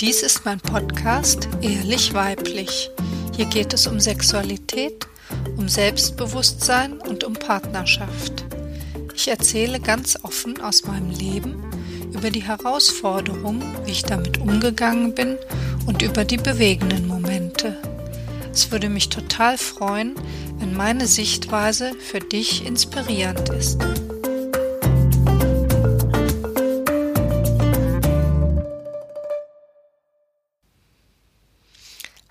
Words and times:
Dies 0.00 0.22
ist 0.22 0.44
mein 0.44 0.60
Podcast 0.60 1.48
Ehrlich 1.60 2.14
Weiblich. 2.14 2.88
Hier 3.34 3.46
geht 3.46 3.74
es 3.74 3.88
um 3.88 3.98
Sexualität, 3.98 5.08
um 5.56 5.68
Selbstbewusstsein 5.68 7.00
und 7.00 7.24
um 7.24 7.32
Partnerschaft. 7.32 8.44
Ich 9.16 9.26
erzähle 9.26 9.80
ganz 9.80 10.16
offen 10.22 10.60
aus 10.60 10.84
meinem 10.84 11.10
Leben 11.10 11.64
über 12.12 12.30
die 12.30 12.44
Herausforderungen, 12.44 13.64
wie 13.86 13.90
ich 13.90 14.04
damit 14.04 14.38
umgegangen 14.38 15.16
bin 15.16 15.36
und 15.86 16.00
über 16.00 16.24
die 16.24 16.36
bewegenden 16.36 17.08
Momente. 17.08 17.76
Es 18.52 18.70
würde 18.70 18.90
mich 18.90 19.08
total 19.08 19.58
freuen, 19.58 20.14
wenn 20.58 20.74
meine 20.74 21.08
Sichtweise 21.08 21.90
für 21.98 22.20
dich 22.20 22.64
inspirierend 22.64 23.48
ist. 23.48 23.78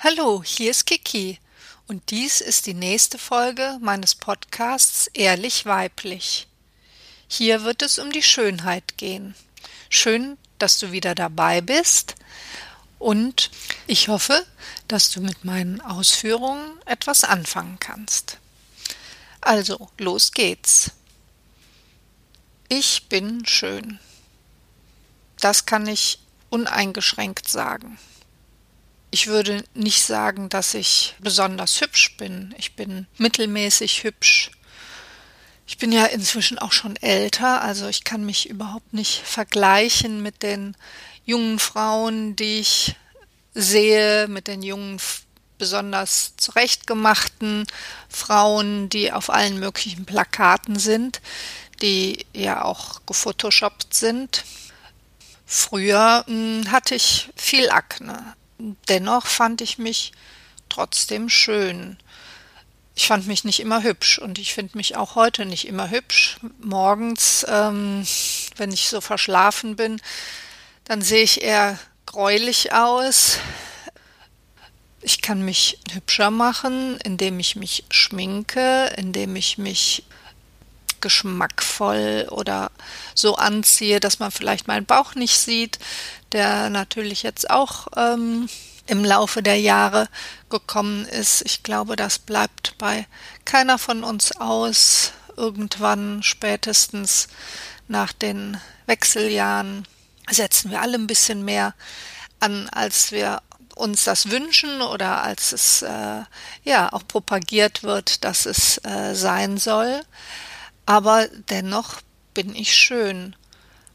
Hallo, 0.10 0.42
hier 0.42 0.72
ist 0.72 0.86
Kiki 0.86 1.38
und 1.88 2.12
dies 2.12 2.40
ist 2.40 2.66
die 2.66 2.74
nächste 2.74 3.18
Folge 3.18 3.78
meines 3.82 4.16
Podcasts 4.16 5.08
Ehrlich 5.08 5.66
Weiblich. 5.66 6.48
Hier 7.28 7.66
wird 7.66 7.82
es 7.82 8.00
um 8.00 8.14
die 8.14 8.24
Schönheit 8.24 8.98
gehen. 8.98 9.36
Schön, 9.90 10.38
dass 10.60 10.80
du 10.80 10.94
wieder 10.94 11.14
dabei 11.14 11.60
bist 11.60 12.16
und 13.00 13.52
ich 13.86 14.08
hoffe, 14.08 14.46
dass 14.88 15.12
du 15.12 15.20
mit 15.20 15.44
meinen 15.44 15.82
Ausführungen 15.82 16.80
etwas 16.86 17.26
anfangen 17.26 17.78
kannst. 17.82 18.38
Also, 19.42 19.90
los 19.98 20.32
geht's. 20.32 20.92
Ich 22.70 23.10
bin 23.10 23.46
schön. 23.46 24.00
Das 25.42 25.66
kann 25.66 25.86
ich 25.86 26.20
uneingeschränkt 26.50 27.50
sagen. 27.50 28.00
Ich 29.20 29.26
würde 29.26 29.64
nicht 29.74 30.04
sagen, 30.04 30.48
dass 30.48 30.76
ich 30.76 31.16
besonders 31.18 31.82
hübsch 31.82 32.18
bin. 32.18 32.54
Ich 32.60 32.76
bin 32.76 33.08
mittelmäßig 33.18 34.04
hübsch. 34.04 34.52
Ich 35.66 35.80
bin 35.80 35.92
ja 35.92 36.06
inzwischen 36.06 36.60
auch 36.60 36.72
schon 36.72 36.96
älter, 36.98 37.64
also 37.64 37.88
ich 37.88 38.04
kann 38.04 38.28
mich 38.28 38.48
überhaupt 38.48 38.94
nicht 38.94 39.24
vergleichen 39.26 40.22
mit 40.22 40.44
den 40.44 40.78
jungen 41.26 41.58
Frauen, 41.58 42.36
die 42.36 42.60
ich 42.60 42.96
sehe, 43.56 44.28
mit 44.28 44.48
den 44.48 44.62
jungen, 44.62 45.00
besonders 45.58 46.38
zurechtgemachten 46.38 47.66
Frauen, 48.10 48.88
die 48.88 49.12
auf 49.12 49.32
allen 49.32 49.60
möglichen 49.60 50.06
Plakaten 50.06 50.78
sind, 50.78 51.22
die 51.82 52.24
ja 52.34 52.64
auch 52.64 53.02
gefotoshoppt 53.08 53.96
sind. 53.96 54.44
Früher 55.48 56.24
mh, 56.28 56.66
hm, 56.66 56.72
hatte 56.72 56.94
ich 56.94 57.30
viel 57.36 57.72
Akne. 57.72 58.36
Dennoch 58.60 59.26
fand 59.26 59.62
ich 59.62 59.78
mich 59.78 60.12
trotzdem 60.70 61.30
schön. 61.30 61.98
Ich 62.96 63.08
fand 63.08 63.28
mich 63.28 63.44
nicht 63.44 63.60
immer 63.60 63.84
hübsch 63.84 64.18
und 64.18 64.40
ich 64.40 64.54
finde 64.54 64.76
mich 64.76 64.96
auch 64.96 65.14
heute 65.16 65.46
nicht 65.46 65.68
immer 65.68 65.92
hübsch. 65.92 66.38
Morgens, 66.60 67.46
ähm, 67.48 68.06
wenn 68.56 68.72
ich 68.72 68.90
so 68.90 69.02
verschlafen 69.02 69.76
bin, 69.76 70.02
dann 70.86 71.04
sehe 71.04 71.22
ich 71.22 71.44
eher 71.44 71.78
gräulich 72.08 72.74
aus. 72.74 73.38
Ich 75.02 75.22
kann 75.22 75.46
mich 75.46 75.80
hübscher 75.92 76.32
machen, 76.32 76.98
indem 77.04 77.40
ich 77.40 77.56
mich 77.56 77.84
schminke, 77.92 78.92
indem 78.98 79.36
ich 79.36 79.60
mich 79.60 80.04
geschmackvoll 81.02 82.28
oder 82.32 82.72
so 83.14 83.36
anziehe, 83.36 84.00
dass 84.00 84.20
man 84.20 84.32
vielleicht 84.32 84.68
meinen 84.68 84.86
Bauch 84.86 85.16
nicht 85.16 85.38
sieht, 85.38 85.78
der 86.32 86.70
natürlich 86.70 87.24
jetzt 87.24 87.50
auch 87.50 87.88
ähm, 87.96 88.50
im 88.88 89.04
Laufe 89.04 89.44
der 89.44 89.60
Jahre 89.60 90.08
gekommen 90.50 91.06
ist. 91.06 91.42
Ich 91.46 91.64
glaube, 91.64 91.96
das 91.96 92.20
bleibt 92.20 92.78
bei 92.78 93.06
keiner 93.46 93.78
von 93.78 94.04
uns 94.04 94.36
aus. 94.38 95.12
Irgendwann 95.36 96.24
spätestens 96.24 97.28
nach 97.88 98.12
den 98.14 98.60
Wechseljahren 98.88 99.88
setzen 100.30 100.72
wir 100.72 100.82
alle 100.82 100.98
ein 100.98 101.08
bisschen 101.08 101.46
mehr 101.46 101.76
an, 102.40 102.70
als 102.70 103.12
wir 103.12 103.42
uns 103.76 104.04
das 104.04 104.32
wünschen 104.32 104.82
oder 104.82 105.24
als 105.24 105.52
es 105.52 105.82
äh, 105.84 106.24
ja 106.64 106.92
auch 106.92 107.08
propagiert 107.08 107.84
wird, 107.84 108.24
dass 108.24 108.46
es 108.46 108.84
äh, 108.84 109.14
sein 109.14 109.58
soll. 109.58 110.02
Aber 110.86 111.28
dennoch 111.50 112.02
bin 112.34 112.56
ich 112.56 112.76
schön, 112.76 113.36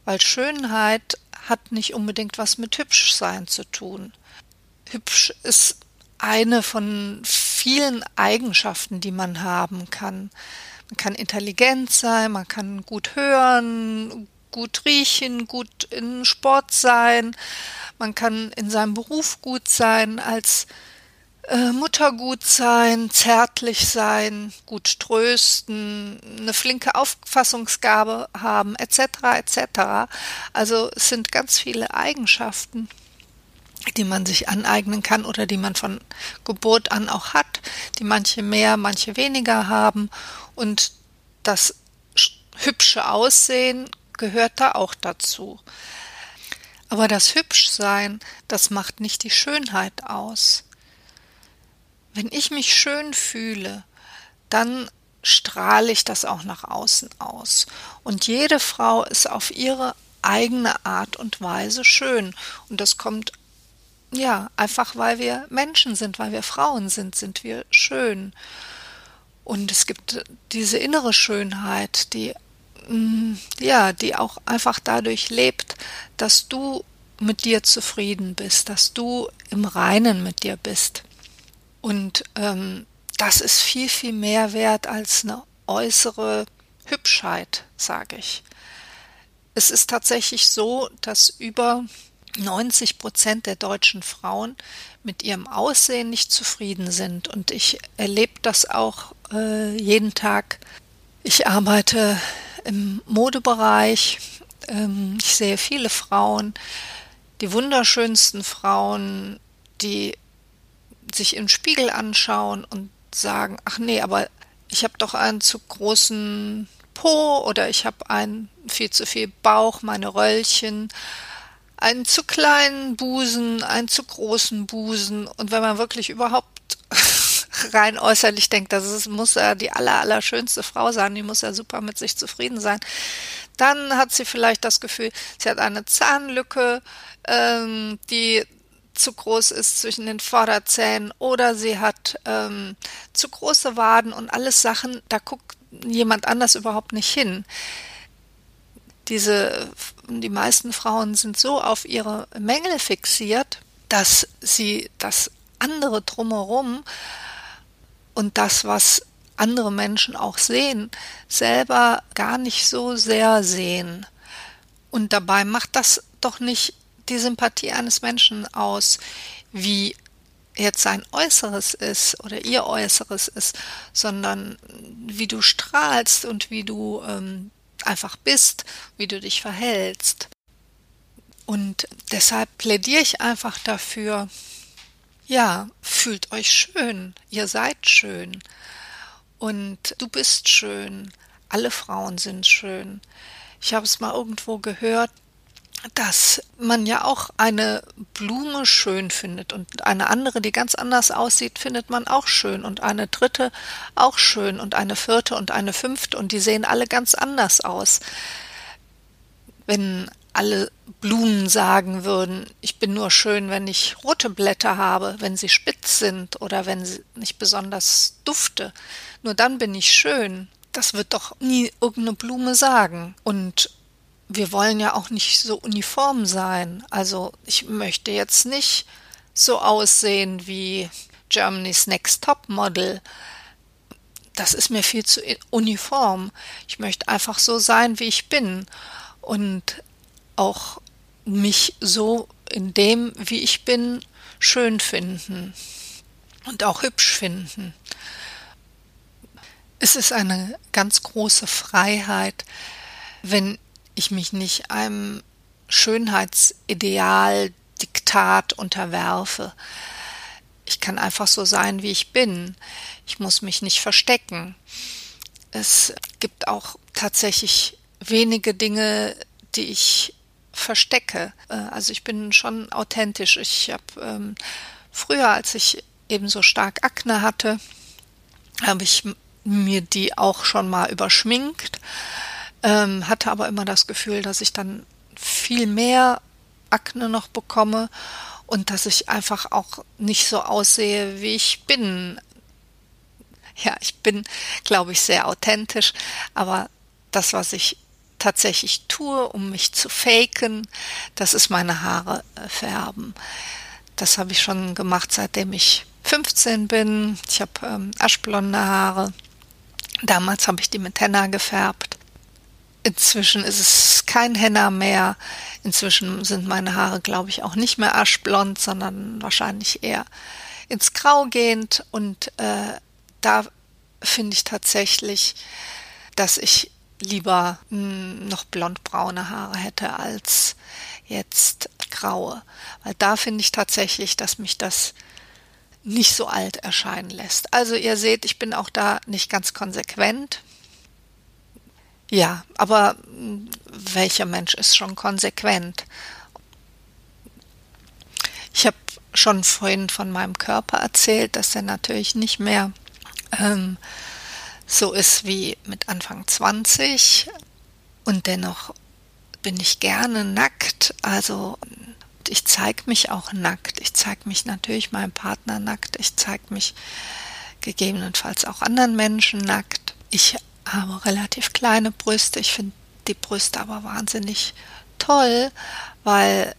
weil 0.04 0.20
Schönheit 0.20 1.18
hat 1.48 1.72
nicht 1.72 1.94
unbedingt 1.94 2.38
was 2.38 2.58
mit 2.58 2.76
hübsch 2.78 3.14
sein 3.14 3.46
zu 3.46 3.64
tun. 3.64 4.12
Hübsch 4.90 5.32
ist 5.42 5.78
eine 6.18 6.62
von 6.62 7.22
vielen 7.24 8.04
Eigenschaften, 8.16 9.00
die 9.00 9.10
man 9.10 9.42
haben 9.42 9.90
kann. 9.90 10.30
Man 10.88 10.96
kann 10.96 11.14
intelligent 11.14 11.90
sein, 11.90 12.32
man 12.32 12.46
kann 12.46 12.82
gut 12.82 13.16
hören, 13.16 14.28
gut 14.52 14.82
riechen, 14.84 15.46
gut 15.46 15.84
in 15.84 16.24
Sport 16.24 16.70
sein, 16.70 17.34
man 17.98 18.14
kann 18.14 18.52
in 18.52 18.70
seinem 18.70 18.94
Beruf 18.94 19.40
gut 19.40 19.68
sein, 19.68 20.20
als 20.20 20.66
äh, 21.48 21.72
Mutter 21.72 22.12
gut 22.12 22.44
sein, 22.44 23.10
zärtlich 23.10 23.88
sein, 23.88 24.52
gut 24.66 25.00
trösten, 25.00 26.20
eine 26.38 26.54
flinke 26.54 26.94
Auffassungsgabe 26.94 28.28
haben, 28.38 28.76
etc. 28.76 28.98
etc. 29.34 30.12
Also 30.52 30.90
es 30.94 31.08
sind 31.08 31.32
ganz 31.32 31.58
viele 31.58 31.92
Eigenschaften, 31.94 32.88
die 33.96 34.04
man 34.04 34.24
sich 34.24 34.48
aneignen 34.48 35.02
kann 35.02 35.24
oder 35.24 35.46
die 35.46 35.56
man 35.56 35.74
von 35.74 36.00
Geburt 36.44 36.92
an 36.92 37.08
auch 37.08 37.34
hat, 37.34 37.60
die 37.98 38.04
manche 38.04 38.42
mehr, 38.42 38.76
manche 38.76 39.16
weniger 39.16 39.68
haben 39.68 40.10
und 40.54 40.92
das 41.42 41.74
hübsche 42.56 43.08
Aussehen 43.08 43.90
gehört 44.16 44.60
da 44.60 44.72
auch 44.72 44.94
dazu. 44.94 45.58
Aber 46.88 47.08
das 47.08 47.34
Hübschsein, 47.34 48.20
das 48.48 48.70
macht 48.70 49.00
nicht 49.00 49.24
die 49.24 49.30
Schönheit 49.30 50.04
aus. 50.04 50.64
Wenn 52.14 52.28
ich 52.30 52.50
mich 52.50 52.74
schön 52.74 53.14
fühle, 53.14 53.84
dann 54.50 54.90
strahle 55.22 55.92
ich 55.92 56.04
das 56.04 56.24
auch 56.24 56.44
nach 56.44 56.64
außen 56.64 57.08
aus. 57.18 57.66
Und 58.02 58.26
jede 58.26 58.58
Frau 58.58 59.04
ist 59.04 59.30
auf 59.30 59.50
ihre 59.50 59.94
eigene 60.20 60.84
Art 60.84 61.16
und 61.16 61.40
Weise 61.40 61.84
schön. 61.84 62.34
Und 62.68 62.80
das 62.80 62.96
kommt, 62.96 63.32
ja, 64.12 64.50
einfach 64.56 64.96
weil 64.96 65.18
wir 65.18 65.46
Menschen 65.50 65.94
sind, 65.96 66.18
weil 66.18 66.32
wir 66.32 66.42
Frauen 66.42 66.88
sind, 66.88 67.14
sind 67.14 67.44
wir 67.44 67.64
schön. 67.70 68.32
Und 69.44 69.70
es 69.70 69.86
gibt 69.86 70.24
diese 70.52 70.78
innere 70.78 71.12
Schönheit, 71.12 72.12
die, 72.12 72.34
mm, 72.88 73.34
ja, 73.58 73.92
die 73.92 74.14
auch 74.14 74.38
einfach 74.44 74.78
dadurch 74.78 75.30
lebt, 75.30 75.74
dass 76.16 76.48
du 76.48 76.84
mit 77.20 77.44
dir 77.44 77.62
zufrieden 77.62 78.34
bist, 78.34 78.68
dass 78.68 78.92
du 78.92 79.28
im 79.50 79.64
Reinen 79.64 80.22
mit 80.22 80.42
dir 80.42 80.56
bist. 80.56 81.04
Und 81.82 82.24
ähm, 82.36 82.86
das 83.18 83.42
ist 83.42 83.60
viel, 83.60 83.90
viel 83.90 84.12
mehr 84.12 84.54
wert 84.54 84.86
als 84.86 85.24
eine 85.24 85.42
äußere 85.66 86.46
Hübschheit, 86.86 87.64
sage 87.76 88.16
ich. 88.16 88.42
Es 89.54 89.70
ist 89.70 89.90
tatsächlich 89.90 90.48
so, 90.48 90.88
dass 91.02 91.28
über 91.28 91.84
90 92.38 92.98
Prozent 92.98 93.46
der 93.46 93.56
deutschen 93.56 94.02
Frauen 94.02 94.56
mit 95.02 95.22
ihrem 95.22 95.46
Aussehen 95.46 96.08
nicht 96.08 96.32
zufrieden 96.32 96.90
sind. 96.90 97.28
Und 97.28 97.50
ich 97.50 97.78
erlebe 97.96 98.34
das 98.40 98.68
auch 98.70 99.12
äh, 99.32 99.76
jeden 99.76 100.14
Tag. 100.14 100.58
Ich 101.22 101.46
arbeite 101.46 102.18
im 102.64 103.02
Modebereich. 103.06 104.18
Ähm, 104.68 105.18
ich 105.20 105.34
sehe 105.34 105.58
viele 105.58 105.90
Frauen, 105.90 106.54
die 107.40 107.52
wunderschönsten 107.52 108.44
Frauen, 108.44 109.38
die 109.82 110.16
sich 111.14 111.36
im 111.36 111.48
Spiegel 111.48 111.90
anschauen 111.90 112.64
und 112.64 112.90
sagen, 113.14 113.58
ach 113.64 113.78
nee, 113.78 114.00
aber 114.00 114.28
ich 114.68 114.84
habe 114.84 114.94
doch 114.98 115.14
einen 115.14 115.40
zu 115.40 115.58
großen 115.58 116.68
Po 116.94 117.38
oder 117.46 117.68
ich 117.68 117.84
habe 117.86 118.10
einen 118.10 118.48
viel 118.68 118.90
zu 118.90 119.06
viel 119.06 119.30
Bauch, 119.42 119.82
meine 119.82 120.14
Röllchen, 120.14 120.88
einen 121.76 122.04
zu 122.04 122.22
kleinen 122.22 122.96
Busen, 122.96 123.62
einen 123.62 123.88
zu 123.88 124.04
großen 124.04 124.66
Busen. 124.66 125.26
Und 125.26 125.50
wenn 125.50 125.62
man 125.62 125.78
wirklich 125.78 126.10
überhaupt 126.10 126.78
rein 127.72 127.98
äußerlich 127.98 128.48
denkt, 128.48 128.72
das 128.72 128.84
ist, 128.84 129.08
muss 129.08 129.34
ja 129.34 129.54
die 129.54 129.72
aller, 129.72 130.00
aller 130.00 130.22
schönste 130.22 130.62
Frau 130.62 130.92
sein, 130.92 131.14
die 131.14 131.22
muss 131.22 131.40
ja 131.40 131.52
super 131.52 131.80
mit 131.80 131.98
sich 131.98 132.16
zufrieden 132.16 132.60
sein, 132.60 132.80
dann 133.56 133.96
hat 133.96 134.12
sie 134.12 134.24
vielleicht 134.24 134.64
das 134.64 134.80
Gefühl, 134.80 135.10
sie 135.38 135.50
hat 135.50 135.58
eine 135.58 135.84
Zahnlücke, 135.84 136.82
ähm, 137.26 137.98
die 138.10 138.44
zu 138.94 139.12
groß 139.12 139.50
ist 139.52 139.80
zwischen 139.80 140.06
den 140.06 140.20
Vorderzähnen 140.20 141.12
oder 141.18 141.54
sie 141.54 141.78
hat 141.78 142.18
ähm, 142.24 142.76
zu 143.12 143.28
große 143.28 143.76
Waden 143.76 144.12
und 144.12 144.32
alles 144.32 144.62
Sachen, 144.62 145.02
da 145.08 145.18
guckt 145.18 145.56
jemand 145.84 146.26
anders 146.28 146.54
überhaupt 146.54 146.92
nicht 146.92 147.08
hin. 147.08 147.44
diese, 149.08 149.70
die 150.08 150.28
meisten 150.28 150.72
Frauen 150.72 151.14
sind 151.14 151.38
so 151.38 151.60
auf 151.60 151.84
ihre 151.84 152.28
Mängel 152.38 152.78
fixiert, 152.78 153.58
dass 153.88 154.28
sie 154.40 154.90
das 154.98 155.30
andere 155.58 156.02
drumherum 156.02 156.84
und 158.14 158.38
das, 158.38 158.64
was 158.64 159.02
andere 159.36 159.72
Menschen 159.72 160.16
auch 160.16 160.38
sehen, 160.38 160.90
selber 161.28 162.02
gar 162.14 162.38
nicht 162.38 162.66
so 162.68 162.96
sehr 162.96 163.42
sehen. 163.42 164.06
Und 164.90 165.12
dabei 165.12 165.44
macht 165.44 165.74
das 165.76 166.04
doch 166.20 166.40
nicht 166.40 166.74
die 167.12 167.18
Sympathie 167.18 167.72
eines 167.72 168.02
Menschen 168.02 168.46
aus, 168.54 168.98
wie 169.52 169.94
jetzt 170.56 170.82
sein 170.82 171.04
Äußeres 171.12 171.74
ist 171.74 172.22
oder 172.22 172.44
ihr 172.44 172.66
Äußeres 172.66 173.28
ist, 173.28 173.58
sondern 173.92 174.58
wie 175.06 175.26
du 175.26 175.40
strahlst 175.42 176.24
und 176.24 176.50
wie 176.50 176.64
du 176.64 177.02
ähm, 177.06 177.50
einfach 177.84 178.16
bist, 178.16 178.64
wie 178.96 179.06
du 179.06 179.20
dich 179.20 179.40
verhältst. 179.40 180.28
Und 181.46 181.88
deshalb 182.10 182.56
plädiere 182.58 183.02
ich 183.02 183.20
einfach 183.20 183.58
dafür, 183.58 184.28
ja, 185.26 185.68
fühlt 185.80 186.32
euch 186.32 186.50
schön, 186.50 187.14
ihr 187.30 187.48
seid 187.48 187.88
schön 187.88 188.42
und 189.38 189.94
du 189.98 190.08
bist 190.08 190.48
schön, 190.48 191.12
alle 191.48 191.70
Frauen 191.70 192.18
sind 192.18 192.46
schön. 192.46 193.00
Ich 193.60 193.74
habe 193.74 193.84
es 193.86 194.00
mal 194.00 194.12
irgendwo 194.12 194.58
gehört, 194.58 195.10
dass 195.94 196.40
man 196.58 196.86
ja 196.86 197.04
auch 197.04 197.30
eine 197.36 197.82
Blume 198.14 198.64
schön 198.66 199.10
findet 199.10 199.52
und 199.52 199.84
eine 199.84 200.08
andere, 200.08 200.40
die 200.40 200.52
ganz 200.52 200.74
anders 200.74 201.10
aussieht, 201.10 201.58
findet 201.58 201.90
man 201.90 202.06
auch 202.06 202.28
schön 202.28 202.64
und 202.64 202.82
eine 202.82 203.08
dritte 203.08 203.50
auch 203.94 204.18
schön 204.18 204.60
und 204.60 204.74
eine 204.74 204.96
vierte 204.96 205.34
und 205.34 205.50
eine 205.50 205.72
fünfte 205.72 206.18
und 206.18 206.32
die 206.32 206.38
sehen 206.38 206.64
alle 206.64 206.86
ganz 206.86 207.14
anders 207.14 207.60
aus. 207.62 208.00
Wenn 209.66 210.08
alle 210.32 210.70
Blumen 211.00 211.48
sagen 211.48 212.04
würden, 212.04 212.46
ich 212.60 212.78
bin 212.78 212.94
nur 212.94 213.10
schön, 213.10 213.50
wenn 213.50 213.66
ich 213.66 213.96
rote 214.04 214.30
Blätter 214.30 214.76
habe, 214.76 215.16
wenn 215.18 215.36
sie 215.36 215.48
spitz 215.48 215.98
sind 215.98 216.40
oder 216.40 216.64
wenn 216.64 216.84
sie 216.84 217.04
nicht 217.16 217.38
besonders 217.38 218.14
dufte, 218.24 218.72
nur 219.22 219.34
dann 219.34 219.58
bin 219.58 219.74
ich 219.74 219.92
schön. 219.92 220.48
Das 220.70 220.94
wird 220.94 221.12
doch 221.12 221.38
nie 221.38 221.70
irgendeine 221.80 222.16
Blume 222.16 222.54
sagen. 222.54 223.14
Und 223.24 223.70
wir 224.36 224.52
wollen 224.52 224.80
ja 224.80 224.94
auch 224.94 225.10
nicht 225.10 225.40
so 225.40 225.56
uniform 225.56 226.26
sein. 226.26 226.84
Also 226.90 227.32
ich 227.44 227.64
möchte 227.64 228.10
jetzt 228.10 228.46
nicht 228.46 228.86
so 229.34 229.58
aussehen 229.60 230.46
wie 230.46 230.90
Germany's 231.28 231.86
Next 231.86 232.24
Top 232.24 232.48
Model. 232.48 233.00
Das 234.34 234.54
ist 234.54 234.70
mir 234.70 234.82
viel 234.82 235.04
zu 235.04 235.20
uniform. 235.50 236.30
Ich 236.68 236.78
möchte 236.78 237.08
einfach 237.08 237.38
so 237.38 237.58
sein, 237.58 237.98
wie 237.98 238.04
ich 238.04 238.28
bin 238.28 238.66
und 239.20 239.82
auch 240.36 240.80
mich 241.24 241.76
so 241.80 242.28
in 242.50 242.74
dem, 242.74 243.12
wie 243.16 243.40
ich 243.40 243.64
bin, 243.64 244.04
schön 244.38 244.80
finden 244.80 245.54
und 246.46 246.64
auch 246.64 246.82
hübsch 246.82 247.14
finden. 247.14 247.74
Es 249.78 249.96
ist 249.96 250.12
eine 250.12 250.58
ganz 250.72 251.02
große 251.02 251.46
Freiheit, 251.46 252.44
wenn 253.22 253.58
ich 253.94 254.10
mich 254.10 254.32
nicht 254.32 254.70
einem 254.70 255.22
Schönheitsideal, 255.68 257.52
Diktat 257.80 258.52
unterwerfe. 258.52 259.52
Ich 260.64 260.80
kann 260.80 260.98
einfach 260.98 261.26
so 261.26 261.44
sein, 261.44 261.82
wie 261.82 261.90
ich 261.90 262.12
bin. 262.12 262.56
Ich 263.06 263.18
muss 263.18 263.42
mich 263.42 263.62
nicht 263.62 263.80
verstecken. 263.80 264.54
Es 265.50 265.92
gibt 266.20 266.48
auch 266.48 266.76
tatsächlich 266.94 267.78
wenige 268.00 268.54
Dinge, 268.54 269.16
die 269.54 269.64
ich 269.64 270.14
verstecke. 270.52 271.32
Äh, 271.48 271.54
also 271.54 271.92
ich 271.92 272.04
bin 272.04 272.32
schon 272.32 272.72
authentisch. 272.72 273.36
Ich 273.36 273.70
habe 273.70 273.82
ähm, 274.00 274.34
früher, 274.90 275.28
als 275.30 275.54
ich 275.54 275.82
eben 276.08 276.28
so 276.28 276.42
stark 276.42 276.84
Akne 276.84 277.22
hatte, 277.22 277.58
habe 278.62 278.84
ich 278.84 279.02
mir 279.44 279.80
die 279.80 280.16
auch 280.16 280.44
schon 280.44 280.68
mal 280.68 280.90
überschminkt 280.90 281.80
ähm, 282.62 283.08
hatte 283.08 283.30
aber 283.30 283.48
immer 283.48 283.64
das 283.64 283.86
Gefühl, 283.86 284.22
dass 284.22 284.40
ich 284.40 284.52
dann 284.52 284.86
viel 285.16 285.66
mehr 285.66 286.20
Akne 286.70 287.08
noch 287.08 287.28
bekomme 287.28 287.90
und 288.46 288.70
dass 288.70 288.86
ich 288.86 289.08
einfach 289.08 289.50
auch 289.50 289.84
nicht 289.98 290.26
so 290.26 290.42
aussehe, 290.42 291.20
wie 291.20 291.34
ich 291.34 291.64
bin. 291.64 292.20
Ja, 293.56 293.76
ich 293.80 293.96
bin, 293.96 294.24
glaube 294.64 294.92
ich, 294.92 295.00
sehr 295.00 295.28
authentisch, 295.28 295.92
aber 296.34 296.68
das, 297.10 297.32
was 297.32 297.52
ich 297.52 297.76
tatsächlich 298.18 298.82
tue, 298.88 299.28
um 299.28 299.50
mich 299.50 299.72
zu 299.72 299.88
faken, 299.88 300.66
das 301.14 301.34
ist 301.34 301.50
meine 301.50 301.82
Haare 301.82 302.22
äh, 302.36 302.48
färben. 302.48 303.14
Das 303.96 304.16
habe 304.16 304.32
ich 304.32 304.40
schon 304.40 304.74
gemacht, 304.74 305.12
seitdem 305.12 305.52
ich 305.52 305.86
15 306.04 306.68
bin. 306.68 307.18
Ich 307.28 307.40
habe 307.40 307.52
ähm, 307.64 307.90
aschblonde 307.98 308.58
Haare. 308.58 309.12
Damals 310.02 310.48
habe 310.48 310.60
ich 310.60 310.70
die 310.70 310.78
mit 310.78 311.00
Henna 311.00 311.26
gefärbt. 311.26 311.98
Inzwischen 312.84 313.44
ist 313.44 313.60
es 313.60 314.06
kein 314.06 314.34
Henna 314.34 314.70
mehr. 314.70 315.16
Inzwischen 315.62 316.24
sind 316.24 316.48
meine 316.48 316.74
Haare, 316.74 317.00
glaube 317.00 317.30
ich, 317.30 317.42
auch 317.42 317.54
nicht 317.54 317.78
mehr 317.78 317.96
aschblond, 317.96 318.58
sondern 318.58 319.22
wahrscheinlich 319.22 319.82
eher 319.82 320.04
ins 320.68 320.92
Grau 320.92 321.26
gehend. 321.26 321.84
Und 321.92 322.32
äh, 322.38 322.80
da 323.20 323.44
finde 324.02 324.34
ich 324.34 324.44
tatsächlich, 324.44 325.36
dass 326.16 326.38
ich 326.38 326.72
lieber 327.00 327.58
mh, 327.70 327.78
hm, 327.78 328.28
noch 328.28 328.44
blondbraune 328.44 329.28
Haare 329.28 329.58
hätte 329.58 329.98
als 329.98 330.56
jetzt 331.06 331.68
graue. 331.90 332.42
Weil 332.82 332.94
da 332.98 333.16
finde 333.16 333.40
ich 333.40 333.52
tatsächlich, 333.52 334.16
dass 334.16 334.38
mich 334.38 334.58
das 334.58 334.94
nicht 335.84 336.14
so 336.14 336.26
alt 336.26 336.58
erscheinen 336.58 337.10
lässt. 337.10 337.52
Also 337.52 337.74
ihr 337.74 337.96
seht, 337.96 338.24
ich 338.24 338.38
bin 338.38 338.54
auch 338.54 338.70
da 338.70 339.00
nicht 339.06 339.30
ganz 339.30 339.52
konsequent. 339.52 340.42
Ja, 342.12 342.44
aber 342.58 342.96
hm, 343.06 343.48
welcher 343.72 344.26
Mensch 344.26 344.52
ist 344.52 344.76
schon 344.76 344.94
konsequent? 344.94 345.86
Ich 348.52 348.66
habe 348.66 348.76
schon 349.14 349.42
vorhin 349.42 349.88
von 349.88 350.10
meinem 350.10 350.36
Körper 350.36 350.76
erzählt, 350.76 351.36
dass 351.36 351.56
er 351.56 351.62
natürlich 351.62 352.14
nicht 352.14 352.38
mehr 352.38 352.70
ähm, 353.38 353.78
so 354.66 354.92
ist 354.92 355.24
wie 355.24 355.56
mit 355.64 355.88
Anfang 355.88 356.26
20 356.26 357.30
und 358.04 358.26
dennoch 358.26 358.74
bin 359.40 359.58
ich 359.58 359.80
gerne 359.80 360.26
nackt. 360.26 360.94
Also 361.00 361.56
ich 362.28 362.44
zeige 362.44 362.82
mich 362.84 363.10
auch 363.10 363.32
nackt. 363.32 363.80
Ich 363.80 363.94
zeige 363.94 364.28
mich 364.28 364.44
natürlich 364.44 364.92
meinem 364.92 365.12
Partner 365.12 365.58
nackt. 365.60 365.96
Ich 365.98 366.14
zeige 366.16 366.52
mich 366.52 366.74
gegebenenfalls 367.62 368.44
auch 368.44 368.60
anderen 368.60 368.96
Menschen 368.96 369.40
nackt. 369.40 369.94
Ich 370.10 370.36
habe 370.66 371.04
relativ 371.04 371.52
kleine 371.52 371.90
Brüste. 371.90 372.40
Ich 372.40 372.52
finde 372.52 372.72
die 373.08 373.14
Brüste 373.14 373.60
aber 373.60 373.84
wahnsinnig 373.84 374.54
toll, 374.98 375.50
weil 376.04 376.54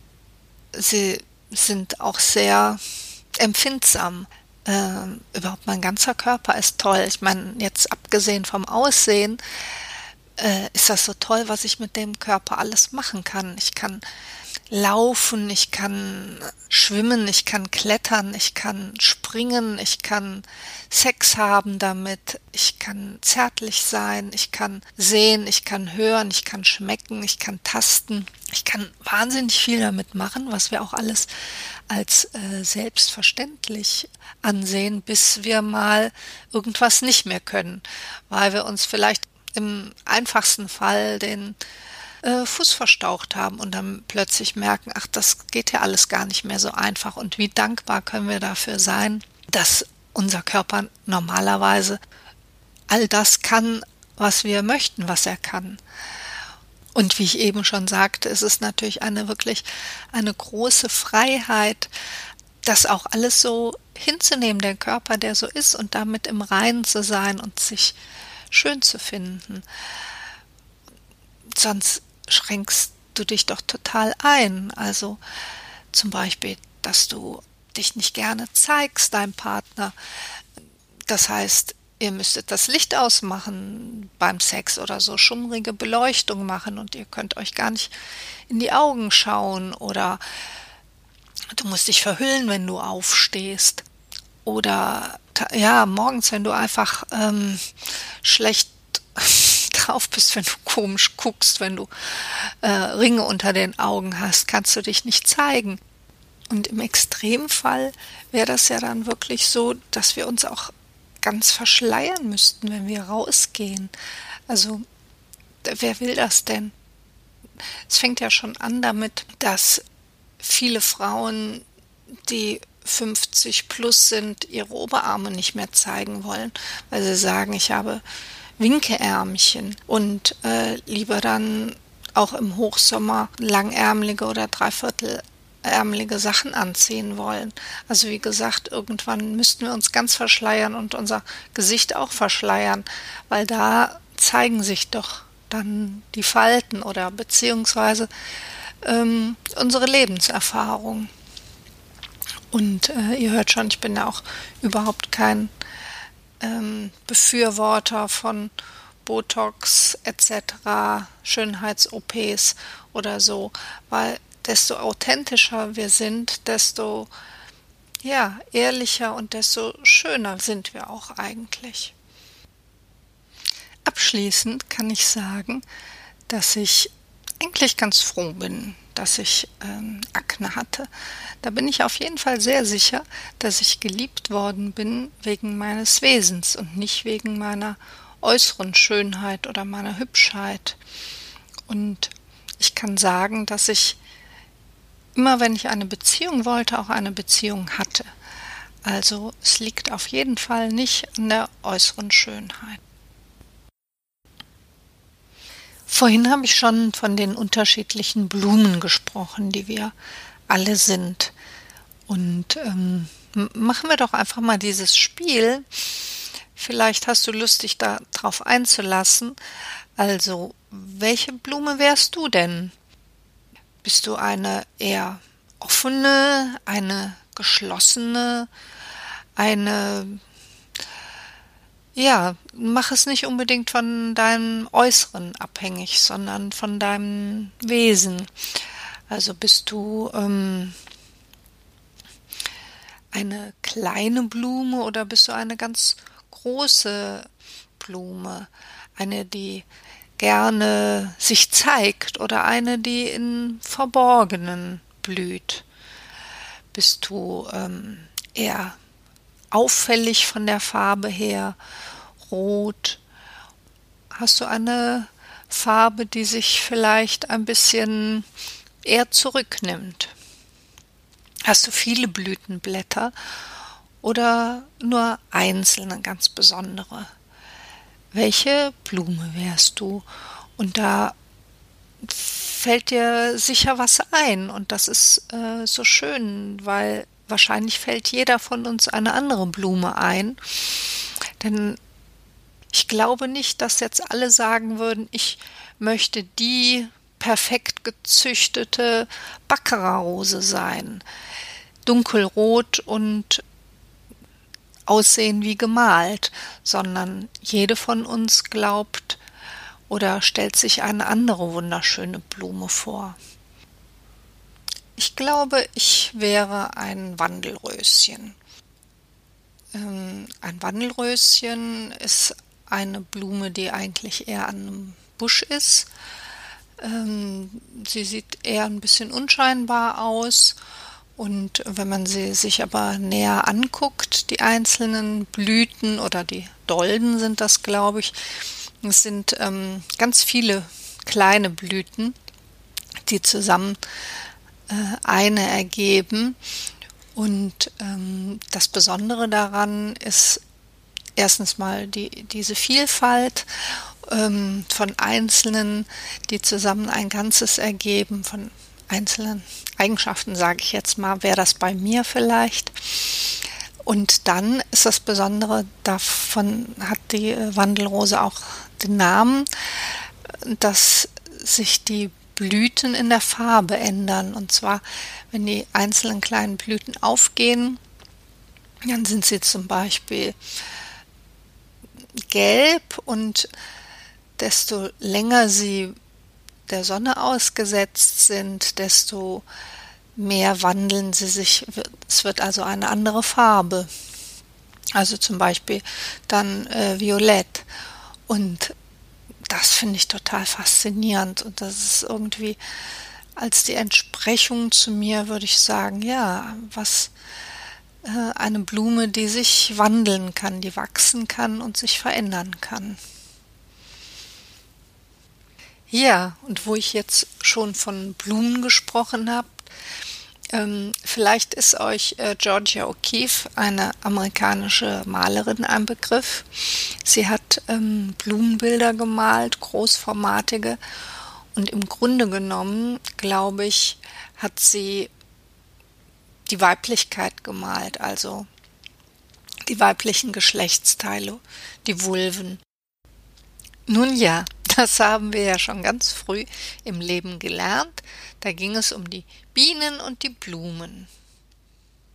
sie 0.73 1.19
sind 1.51 1.99
auch 2.01 2.19
sehr 2.19 2.79
empfindsam. 3.37 4.27
Ähm, 4.65 5.21
überhaupt 5.33 5.67
mein 5.67 5.81
ganzer 5.81 6.13
Körper 6.13 6.57
ist 6.57 6.79
toll. 6.79 7.03
Ich 7.07 7.21
meine, 7.21 7.53
jetzt 7.59 7.91
abgesehen 7.91 8.45
vom 8.45 8.65
Aussehen, 8.65 9.37
äh, 10.43 10.69
ist 10.73 10.89
das 10.89 11.05
so 11.05 11.13
toll, 11.13 11.45
was 11.47 11.63
ich 11.63 11.79
mit 11.79 11.95
dem 11.95 12.19
Körper 12.19 12.57
alles 12.57 12.91
machen 12.91 13.23
kann. 13.23 13.55
Ich 13.57 13.73
kann 13.73 14.01
laufen, 14.69 15.49
ich 15.49 15.71
kann 15.71 16.39
schwimmen, 16.67 17.27
ich 17.27 17.45
kann 17.45 17.71
klettern, 17.71 18.33
ich 18.35 18.53
kann 18.53 18.93
springen, 18.99 19.79
ich 19.79 20.01
kann 20.01 20.43
Sex 20.89 21.37
haben 21.37 21.79
damit, 21.79 22.39
ich 22.51 22.79
kann 22.79 23.19
zärtlich 23.21 23.83
sein, 23.83 24.31
ich 24.33 24.51
kann 24.51 24.81
sehen, 24.97 25.47
ich 25.47 25.63
kann 25.63 25.93
hören, 25.93 26.29
ich 26.29 26.43
kann 26.43 26.65
schmecken, 26.65 27.23
ich 27.23 27.39
kann 27.39 27.59
tasten, 27.63 28.25
ich 28.51 28.65
kann 28.65 28.91
wahnsinnig 29.03 29.59
viel 29.59 29.79
damit 29.79 30.15
machen, 30.15 30.51
was 30.51 30.71
wir 30.71 30.81
auch 30.81 30.93
alles 30.93 31.27
als 31.87 32.25
äh, 32.33 32.63
selbstverständlich 32.63 34.09
ansehen, 34.41 35.01
bis 35.01 35.43
wir 35.43 35.61
mal 35.61 36.11
irgendwas 36.51 37.01
nicht 37.01 37.25
mehr 37.25 37.39
können, 37.39 37.81
weil 38.29 38.53
wir 38.53 38.65
uns 38.65 38.85
vielleicht 38.85 39.32
im 39.55 39.91
einfachsten 40.05 40.69
Fall 40.69 41.19
den 41.19 41.55
äh, 42.21 42.45
Fuß 42.45 42.71
verstaucht 42.71 43.35
haben 43.35 43.59
und 43.59 43.71
dann 43.71 44.03
plötzlich 44.07 44.55
merken, 44.55 44.91
ach, 44.95 45.07
das 45.07 45.47
geht 45.47 45.71
ja 45.71 45.81
alles 45.81 46.07
gar 46.07 46.25
nicht 46.25 46.43
mehr 46.43 46.59
so 46.59 46.71
einfach 46.71 47.17
und 47.17 47.37
wie 47.37 47.49
dankbar 47.49 48.01
können 48.01 48.29
wir 48.29 48.39
dafür 48.39 48.79
sein, 48.79 49.23
dass 49.51 49.85
unser 50.13 50.41
Körper 50.41 50.85
normalerweise 51.05 51.99
all 52.87 53.07
das 53.07 53.41
kann, 53.41 53.83
was 54.15 54.43
wir 54.43 54.63
möchten, 54.63 55.07
was 55.07 55.25
er 55.25 55.37
kann. 55.37 55.77
Und 56.93 57.17
wie 57.17 57.23
ich 57.23 57.39
eben 57.39 57.63
schon 57.65 57.87
sagte, 57.87 58.29
es 58.29 58.43
ist 58.43 58.61
natürlich 58.61 59.01
eine 59.01 59.27
wirklich 59.27 59.63
eine 60.11 60.33
große 60.33 60.89
Freiheit, 60.89 61.89
das 62.65 62.85
auch 62.85 63.07
alles 63.07 63.41
so 63.41 63.75
hinzunehmen, 63.97 64.61
den 64.61 64.77
Körper, 64.77 65.17
der 65.17 65.35
so 65.35 65.47
ist 65.47 65.75
und 65.75 65.95
damit 65.95 66.27
im 66.27 66.41
Reinen 66.41 66.83
zu 66.83 67.03
sein 67.03 67.39
und 67.39 67.59
sich 67.59 67.95
schön 68.53 68.81
zu 68.81 68.99
finden. 68.99 69.63
Sonst 71.57 72.01
schränkst 72.27 72.91
du 73.13 73.25
dich 73.25 73.45
doch 73.45 73.61
total 73.61 74.13
ein. 74.21 74.71
Also 74.71 75.17
zum 75.91 76.09
Beispiel, 76.09 76.57
dass 76.81 77.07
du 77.07 77.41
dich 77.75 77.95
nicht 77.95 78.13
gerne 78.13 78.45
zeigst, 78.53 79.13
deinem 79.13 79.33
Partner. 79.33 79.93
Das 81.07 81.29
heißt, 81.29 81.75
ihr 81.99 82.11
müsstet 82.11 82.51
das 82.51 82.67
Licht 82.67 82.95
ausmachen 82.95 84.09
beim 84.19 84.39
Sex 84.39 84.77
oder 84.77 84.99
so 84.99 85.17
schummrige 85.17 85.73
Beleuchtung 85.73 86.45
machen 86.45 86.77
und 86.77 86.95
ihr 86.95 87.05
könnt 87.05 87.37
euch 87.37 87.55
gar 87.55 87.71
nicht 87.71 87.91
in 88.49 88.59
die 88.59 88.71
Augen 88.71 89.09
schauen 89.09 89.73
oder 89.73 90.19
du 91.55 91.67
musst 91.67 91.87
dich 91.87 92.01
verhüllen, 92.01 92.47
wenn 92.47 92.67
du 92.67 92.79
aufstehst 92.79 93.83
oder 94.43 95.19
ja, 95.53 95.85
morgens, 95.85 96.31
wenn 96.31 96.43
du 96.43 96.51
einfach 96.51 97.03
ähm, 97.11 97.59
schlecht 98.21 98.69
drauf 99.73 100.09
bist, 100.09 100.35
wenn 100.35 100.43
du 100.43 100.51
komisch 100.63 101.15
guckst, 101.17 101.59
wenn 101.59 101.75
du 101.75 101.87
äh, 102.61 102.69
Ringe 102.69 103.23
unter 103.23 103.53
den 103.53 103.77
Augen 103.79 104.19
hast, 104.19 104.47
kannst 104.47 104.75
du 104.75 104.81
dich 104.81 105.05
nicht 105.05 105.27
zeigen. 105.27 105.79
Und 106.49 106.67
im 106.67 106.79
Extremfall 106.79 107.91
wäre 108.31 108.45
das 108.45 108.69
ja 108.69 108.79
dann 108.79 109.05
wirklich 109.05 109.47
so, 109.47 109.75
dass 109.91 110.15
wir 110.15 110.27
uns 110.27 110.45
auch 110.45 110.71
ganz 111.21 111.51
verschleiern 111.51 112.29
müssten, 112.29 112.69
wenn 112.69 112.87
wir 112.87 113.03
rausgehen. 113.03 113.89
Also, 114.47 114.81
wer 115.63 115.99
will 115.99 116.15
das 116.15 116.43
denn? 116.43 116.71
Es 117.89 117.97
fängt 117.97 118.19
ja 118.19 118.29
schon 118.29 118.57
an 118.57 118.81
damit, 118.81 119.25
dass 119.39 119.81
viele 120.37 120.81
Frauen, 120.81 121.63
die 122.29 122.59
50 122.85 123.69
plus 123.69 124.09
sind, 124.09 124.49
ihre 124.49 124.73
Oberarme 124.73 125.31
nicht 125.31 125.55
mehr 125.55 125.71
zeigen 125.71 126.23
wollen, 126.23 126.51
weil 126.89 127.03
sie 127.03 127.15
sagen, 127.15 127.53
ich 127.53 127.71
habe 127.71 128.01
Winkeärmchen 128.57 129.75
und 129.87 130.35
äh, 130.43 130.75
lieber 130.85 131.21
dann 131.21 131.75
auch 132.13 132.33
im 132.33 132.57
Hochsommer 132.57 133.29
langärmelige 133.39 134.25
oder 134.25 134.47
dreiviertelärmelige 134.47 136.19
Sachen 136.19 136.53
anziehen 136.53 137.17
wollen. 137.17 137.51
Also 137.87 138.07
wie 138.07 138.19
gesagt, 138.19 138.71
irgendwann 138.71 139.35
müssten 139.35 139.65
wir 139.65 139.73
uns 139.73 139.91
ganz 139.91 140.15
verschleiern 140.15 140.75
und 140.75 140.95
unser 140.95 141.23
Gesicht 141.53 141.95
auch 141.95 142.11
verschleiern, 142.11 142.83
weil 143.29 143.47
da 143.47 143.99
zeigen 144.15 144.63
sich 144.63 144.89
doch 144.89 145.21
dann 145.49 146.03
die 146.15 146.23
Falten 146.23 146.81
oder 146.81 147.11
beziehungsweise 147.11 148.07
ähm, 148.85 149.35
unsere 149.55 149.85
Lebenserfahrung. 149.85 151.09
Und 152.53 152.89
äh, 152.89 153.15
ihr 153.15 153.31
hört 153.31 153.51
schon, 153.51 153.67
ich 153.67 153.79
bin 153.79 153.95
ja 153.95 154.07
auch 154.07 154.21
überhaupt 154.61 155.11
kein 155.11 155.49
ähm, 156.39 156.91
Befürworter 157.07 158.07
von 158.07 158.51
Botox 159.05 159.97
etc., 160.03 160.53
Schönheits-OPs 161.23 162.55
oder 162.93 163.19
so, 163.19 163.51
weil 163.89 164.19
desto 164.45 164.75
authentischer 164.75 165.75
wir 165.75 165.89
sind, 165.89 166.47
desto 166.47 167.07
ja, 168.03 168.39
ehrlicher 168.51 169.15
und 169.15 169.33
desto 169.33 169.73
schöner 169.81 170.37
sind 170.37 170.75
wir 170.75 170.91
auch 170.91 171.09
eigentlich. 171.17 171.95
Abschließend 173.83 174.69
kann 174.69 174.91
ich 174.91 175.07
sagen, 175.07 175.63
dass 176.27 176.55
ich 176.55 176.91
eigentlich 177.41 177.77
ganz 177.77 178.01
froh 178.01 178.31
bin, 178.33 178.75
dass 178.95 179.17
ich 179.17 179.47
ähm, 179.61 180.01
Akne 180.13 180.55
hatte. 180.55 180.87
Da 181.41 181.49
bin 181.49 181.67
ich 181.67 181.83
auf 181.83 181.99
jeden 181.99 182.17
Fall 182.17 182.39
sehr 182.39 182.65
sicher, 182.65 183.03
dass 183.39 183.61
ich 183.61 183.79
geliebt 183.79 184.29
worden 184.29 184.71
bin 184.71 185.11
wegen 185.21 185.57
meines 185.57 186.01
Wesens 186.01 186.55
und 186.55 186.77
nicht 186.77 187.05
wegen 187.05 187.37
meiner 187.37 187.77
äußeren 188.21 188.73
Schönheit 188.73 189.47
oder 189.47 189.65
meiner 189.65 189.99
Hübschheit. 189.99 190.77
Und 191.67 192.09
ich 192.59 192.75
kann 192.75 192.97
sagen, 192.97 193.45
dass 193.45 193.67
ich 193.67 193.97
immer, 195.15 195.39
wenn 195.39 195.55
ich 195.55 195.67
eine 195.67 195.85
Beziehung 195.85 196.45
wollte, 196.45 196.79
auch 196.79 196.89
eine 196.89 197.11
Beziehung 197.11 197.69
hatte. 197.77 198.05
Also 198.83 199.33
es 199.41 199.59
liegt 199.59 199.91
auf 199.91 200.07
jeden 200.07 200.37
Fall 200.37 200.69
nicht 200.69 201.07
an 201.17 201.29
der 201.29 201.49
äußeren 201.63 202.11
Schönheit. 202.11 202.79
Vorhin 205.93 206.31
habe 206.31 206.43
ich 206.43 206.55
schon 206.55 206.91
von 206.91 207.15
den 207.15 207.35
unterschiedlichen 207.35 208.27
Blumen 208.27 208.79
gesprochen, 208.79 209.51
die 209.51 209.67
wir 209.67 209.93
alle 210.47 210.75
sind. 210.75 211.33
Und 212.07 212.57
ähm, 212.57 213.07
machen 213.53 213.91
wir 213.91 213.97
doch 213.97 214.13
einfach 214.13 214.41
mal 214.41 214.57
dieses 214.57 214.97
Spiel. 214.97 215.63
Vielleicht 216.55 217.05
hast 217.05 217.27
du 217.27 217.31
Lust, 217.31 217.61
dich 217.61 217.77
darauf 217.77 218.43
einzulassen. 218.43 219.35
Also, 219.95 220.55
welche 220.71 221.31
Blume 221.31 221.77
wärst 221.77 222.15
du 222.15 222.27
denn? 222.27 222.71
Bist 223.83 224.07
du 224.07 224.15
eine 224.15 224.63
eher 224.79 225.19
offene, 225.59 226.59
eine 226.65 227.15
geschlossene, 227.35 228.47
eine 229.35 230.07
ja, 231.93 232.35
mach 232.53 232.91
es 232.91 233.05
nicht 233.05 233.25
unbedingt 233.25 233.69
von 233.69 234.15
deinem 234.15 234.67
Äußeren 234.71 235.35
abhängig, 235.35 236.01
sondern 236.01 236.51
von 236.51 236.79
deinem 236.79 237.51
Wesen. 237.61 238.25
Also 239.09 239.33
bist 239.35 239.69
du 239.69 240.09
ähm, 240.13 240.73
eine 243.11 243.53
kleine 243.61 244.23
Blume 244.23 244.81
oder 244.81 245.05
bist 245.05 245.27
du 245.27 245.33
eine 245.33 245.55
ganz 245.55 245.97
große 246.31 247.23
Blume? 247.77 248.47
Eine, 248.95 249.25
die 249.25 249.63
gerne 250.17 251.13
sich 251.19 251.51
zeigt 251.51 252.19
oder 252.19 252.43
eine, 252.43 252.79
die 252.79 253.07
in 253.07 253.59
Verborgenen 253.61 254.81
blüht? 255.03 255.63
Bist 256.73 257.07
du 257.07 257.47
ähm, 257.51 257.99
eher 258.33 258.73
auffällig 259.53 260.25
von 260.25 260.47
der 260.47 260.59
Farbe 260.59 261.07
her, 261.07 261.55
rot. 262.31 262.99
Hast 264.09 264.41
du 264.41 264.45
eine 264.45 265.07
Farbe, 265.47 266.05
die 266.05 266.25
sich 266.25 266.61
vielleicht 266.61 267.29
ein 267.29 267.45
bisschen 267.45 268.23
eher 268.83 269.11
zurücknimmt? 269.11 270.09
Hast 271.43 271.67
du 271.67 271.71
viele 271.71 272.07
Blütenblätter 272.07 273.11
oder 274.01 274.63
nur 274.81 275.19
einzelne 275.29 276.01
ganz 276.01 276.29
besondere? 276.29 277.05
Welche 278.11 278.73
Blume 278.83 279.31
wärst 279.35 279.79
du? 279.79 280.03
Und 280.57 280.77
da 280.77 281.13
fällt 282.07 282.89
dir 282.89 283.37
sicher 283.37 283.77
was 283.77 283.99
ein 284.11 284.49
und 284.49 284.71
das 284.71 284.87
ist 284.87 285.31
äh, 285.33 285.65
so 285.67 285.83
schön, 285.83 286.57
weil 286.63 287.05
wahrscheinlich 287.33 287.79
fällt 287.79 288.09
jeder 288.09 288.37
von 288.37 288.67
uns 288.67 288.87
eine 288.87 289.13
andere 289.13 289.47
Blume 289.47 289.97
ein. 289.97 290.37
Denn 291.41 291.77
ich 292.71 292.87
glaube 292.87 293.27
nicht, 293.27 293.59
dass 293.59 293.79
jetzt 293.79 294.11
alle 294.11 294.29
sagen 294.29 294.77
würden, 294.77 295.09
ich 295.09 295.39
möchte 295.79 296.23
die 296.23 296.87
perfekt 297.17 297.83
gezüchtete 297.83 299.07
Baccarat-Rose 299.47 300.43
sein. 300.43 301.03
Dunkelrot 301.85 302.79
und 302.79 303.43
aussehen 304.85 305.41
wie 305.41 305.57
gemalt, 305.57 306.31
sondern 306.63 307.29
jede 307.41 307.75
von 307.75 308.05
uns 308.05 308.43
glaubt 308.43 309.17
oder 309.89 310.21
stellt 310.21 310.55
sich 310.55 310.83
eine 310.83 311.07
andere 311.07 311.53
wunderschöne 311.53 312.19
Blume 312.19 312.69
vor. 312.69 313.15
Ich 314.95 315.15
glaube, 315.15 315.65
ich 315.73 316.11
wäre 316.13 316.77
ein 316.77 317.17
Wandelröschen. 317.17 318.35
Ähm, 319.73 320.27
ein 320.41 320.61
Wandelröschen 320.61 321.91
ist 321.93 322.35
eine 322.67 323.01
Blume, 323.01 323.51
die 323.51 323.71
eigentlich 323.71 324.27
eher 324.27 324.47
an 324.47 324.55
einem 324.55 324.93
Busch 325.17 325.43
ist. 325.43 325.87
Ähm, 326.81 327.49
sie 327.87 328.03
sieht 328.03 328.39
eher 328.43 328.65
ein 328.65 328.81
bisschen 328.81 329.11
unscheinbar 329.11 330.01
aus. 330.01 330.55
Und 331.15 331.61
wenn 331.65 331.89
man 331.89 332.05
sie 332.05 332.33
sich 332.33 332.63
aber 332.63 332.97
näher 332.97 333.47
anguckt, 333.47 334.31
die 334.31 334.41
einzelnen 334.41 335.25
Blüten 335.25 335.99
oder 335.99 336.23
die 336.23 336.47
Dolden 336.65 337.19
sind 337.19 337.39
das, 337.39 337.61
glaube 337.61 337.99
ich, 337.99 338.13
es 338.81 339.03
sind 339.03 339.35
ähm, 339.39 339.83
ganz 339.97 340.23
viele 340.23 340.65
kleine 341.05 341.49
Blüten, 341.49 342.13
die 343.09 343.21
zusammen 343.21 343.77
eine 345.03 345.47
ergeben. 345.47 346.35
Und 347.15 347.71
ähm, 347.79 348.39
das 348.51 348.67
Besondere 348.67 349.29
daran 349.29 349.95
ist 349.97 350.41
erstens 351.15 351.57
mal 351.57 351.87
die, 351.87 352.09
diese 352.09 352.55
Vielfalt 352.55 353.45
ähm, 354.11 354.65
von 354.73 354.93
Einzelnen, 354.97 355.85
die 356.29 356.41
zusammen 356.41 356.89
ein 356.89 357.09
Ganzes 357.09 357.57
ergeben, 357.57 358.23
von 358.23 358.49
einzelnen 358.87 359.43
Eigenschaften, 359.77 360.35
sage 360.35 360.59
ich 360.61 360.71
jetzt 360.71 360.97
mal, 360.97 361.23
wäre 361.23 361.35
das 361.35 361.53
bei 361.53 361.73
mir 361.73 362.03
vielleicht. 362.03 362.71
Und 363.83 364.27
dann 364.27 364.63
ist 364.71 364.85
das 364.85 364.99
Besondere, 364.99 365.65
davon 365.83 366.67
hat 366.79 366.99
die 367.11 367.35
Wandelrose 367.55 368.21
auch 368.21 368.39
den 368.81 368.97
Namen, 368.97 369.45
dass 370.59 371.09
sich 371.43 371.83
die 371.83 372.09
Blüten 372.35 372.95
in 372.95 373.09
der 373.09 373.21
Farbe 373.21 373.77
ändern. 373.77 374.33
Und 374.33 374.51
zwar, 374.51 374.81
wenn 375.31 375.45
die 375.45 375.65
einzelnen 375.73 376.21
kleinen 376.21 376.57
Blüten 376.57 376.95
aufgehen, 377.01 377.79
dann 378.87 379.05
sind 379.05 379.25
sie 379.25 379.39
zum 379.39 379.67
Beispiel 379.67 380.33
gelb 382.29 382.99
und 383.05 383.47
desto 384.39 384.89
länger 384.99 385.49
sie 385.49 385.93
der 386.69 386.83
Sonne 386.83 387.21
ausgesetzt 387.21 388.27
sind, 388.27 388.79
desto 388.79 389.43
mehr 390.15 390.61
wandeln 390.61 391.13
sie 391.13 391.27
sich. 391.27 391.65
Es 392.07 392.23
wird 392.23 392.41
also 392.41 392.63
eine 392.63 392.89
andere 392.89 393.23
Farbe. 393.23 393.87
Also 394.93 395.17
zum 395.17 395.37
Beispiel 395.37 395.81
dann 396.27 396.67
äh, 396.67 396.99
violett. 396.99 397.63
Und 398.27 398.75
das 399.49 399.73
finde 399.73 399.95
ich 399.95 400.07
total 400.07 400.45
faszinierend. 400.45 401.41
Und 401.41 401.61
das 401.61 401.77
ist 401.77 402.03
irgendwie 402.03 402.57
als 403.35 403.63
die 403.63 403.73
Entsprechung 403.73 404.71
zu 404.71 404.91
mir, 404.91 405.27
würde 405.27 405.45
ich 405.45 405.59
sagen, 405.59 406.01
ja, 406.01 406.55
was 406.73 407.11
äh, 408.03 408.31
eine 408.35 408.59
Blume, 408.59 409.07
die 409.07 409.27
sich 409.27 409.73
wandeln 409.77 410.35
kann, 410.35 410.61
die 410.61 410.75
wachsen 410.75 411.27
kann 411.27 411.61
und 411.61 411.77
sich 411.77 411.99
verändern 411.99 412.59
kann. 412.61 412.97
Ja, 415.89 416.35
und 416.41 416.65
wo 416.65 416.75
ich 416.75 416.93
jetzt 416.93 417.27
schon 417.41 417.75
von 417.75 418.13
Blumen 418.13 418.61
gesprochen 418.61 419.31
habe, 419.31 419.47
ähm, 420.53 420.91
vielleicht 421.03 421.55
ist 421.55 421.79
euch 421.79 422.15
äh, 422.19 422.35
Georgia 422.37 422.85
O'Keeffe, 422.85 423.49
eine 423.55 423.91
amerikanische 424.03 425.01
Malerin, 425.05 425.65
ein 425.65 425.87
Begriff. 425.87 426.45
Sie 427.03 427.27
hat 427.27 427.61
ähm, 427.67 428.13
Blumenbilder 428.23 428.93
gemalt, 428.93 429.59
großformatige. 429.59 430.77
Und 431.55 431.71
im 431.71 431.85
Grunde 431.89 432.29
genommen, 432.29 432.99
glaube 433.17 433.65
ich, 433.65 433.97
hat 434.37 434.59
sie 434.59 435.09
die 436.51 436.61
Weiblichkeit 436.61 437.43
gemalt, 437.43 437.99
also 437.99 438.45
die 439.69 439.79
weiblichen 439.79 440.33
Geschlechtsteile, 440.33 441.39
die 441.87 442.03
Vulven. 442.03 442.59
Nun 443.87 444.15
ja, 444.15 444.45
das 444.75 444.99
haben 444.99 445.33
wir 445.33 445.43
ja 445.43 445.59
schon 445.59 445.83
ganz 445.83 446.11
früh 446.11 446.45
im 446.83 447.01
Leben 447.01 447.39
gelernt. 447.39 448.01
Da 448.39 448.51
ging 448.51 448.75
es 448.75 448.91
um 448.91 449.09
die 449.09 449.23
Bienen 449.53 449.99
und 449.99 450.23
die 450.23 450.29
Blumen. 450.29 451.07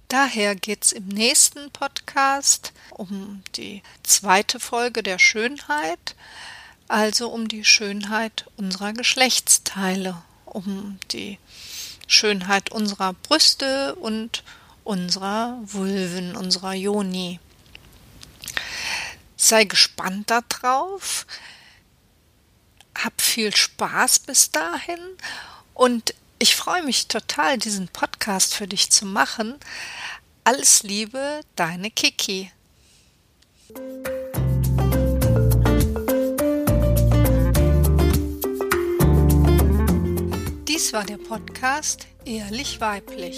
Daher 0.09 0.55
geht 0.55 0.85
es 0.85 0.93
im 0.93 1.09
nächsten 1.09 1.71
Podcast 1.71 2.73
um 2.91 3.43
die 3.57 3.83
zweite 4.03 4.59
Folge 4.59 5.03
der 5.03 5.19
Schönheit, 5.19 6.17
also 6.89 7.29
um 7.29 7.49
die 7.49 7.65
Schönheit 7.65 8.47
unserer 8.57 8.95
Geschlechtsteile, 8.95 10.23
um 10.47 10.99
die 11.11 11.39
Schönheit 12.07 12.73
unserer 12.73 13.13
Brüste 13.13 13.95
und 13.97 14.43
unserer 14.83 15.61
Vulven, 15.63 16.35
unserer 16.35 16.73
Joni. 16.73 17.39
Sei 19.37 19.65
gespannt 19.65 20.31
darauf 20.31 21.27
hab 23.05 23.21
viel 23.21 23.55
Spaß 23.55 24.21
bis 24.21 24.51
dahin 24.51 24.99
und 25.75 26.15
ich 26.39 26.55
freue 26.55 26.83
mich 26.83 27.09
total, 27.09 27.59
diesen 27.59 27.89
Podcast 27.89 28.55
für 28.55 28.69
dich 28.69 28.91
zu 28.91 29.07
machen. 29.07 29.57
Alles 30.45 30.83
Liebe, 30.83 31.41
deine 31.57 31.91
Kiki. 31.91 32.53
Dies 40.69 40.93
war 40.93 41.05
der 41.05 41.19
Podcast 41.19 42.07
Ehrlich 42.25 42.81
Weiblich. 42.81 43.37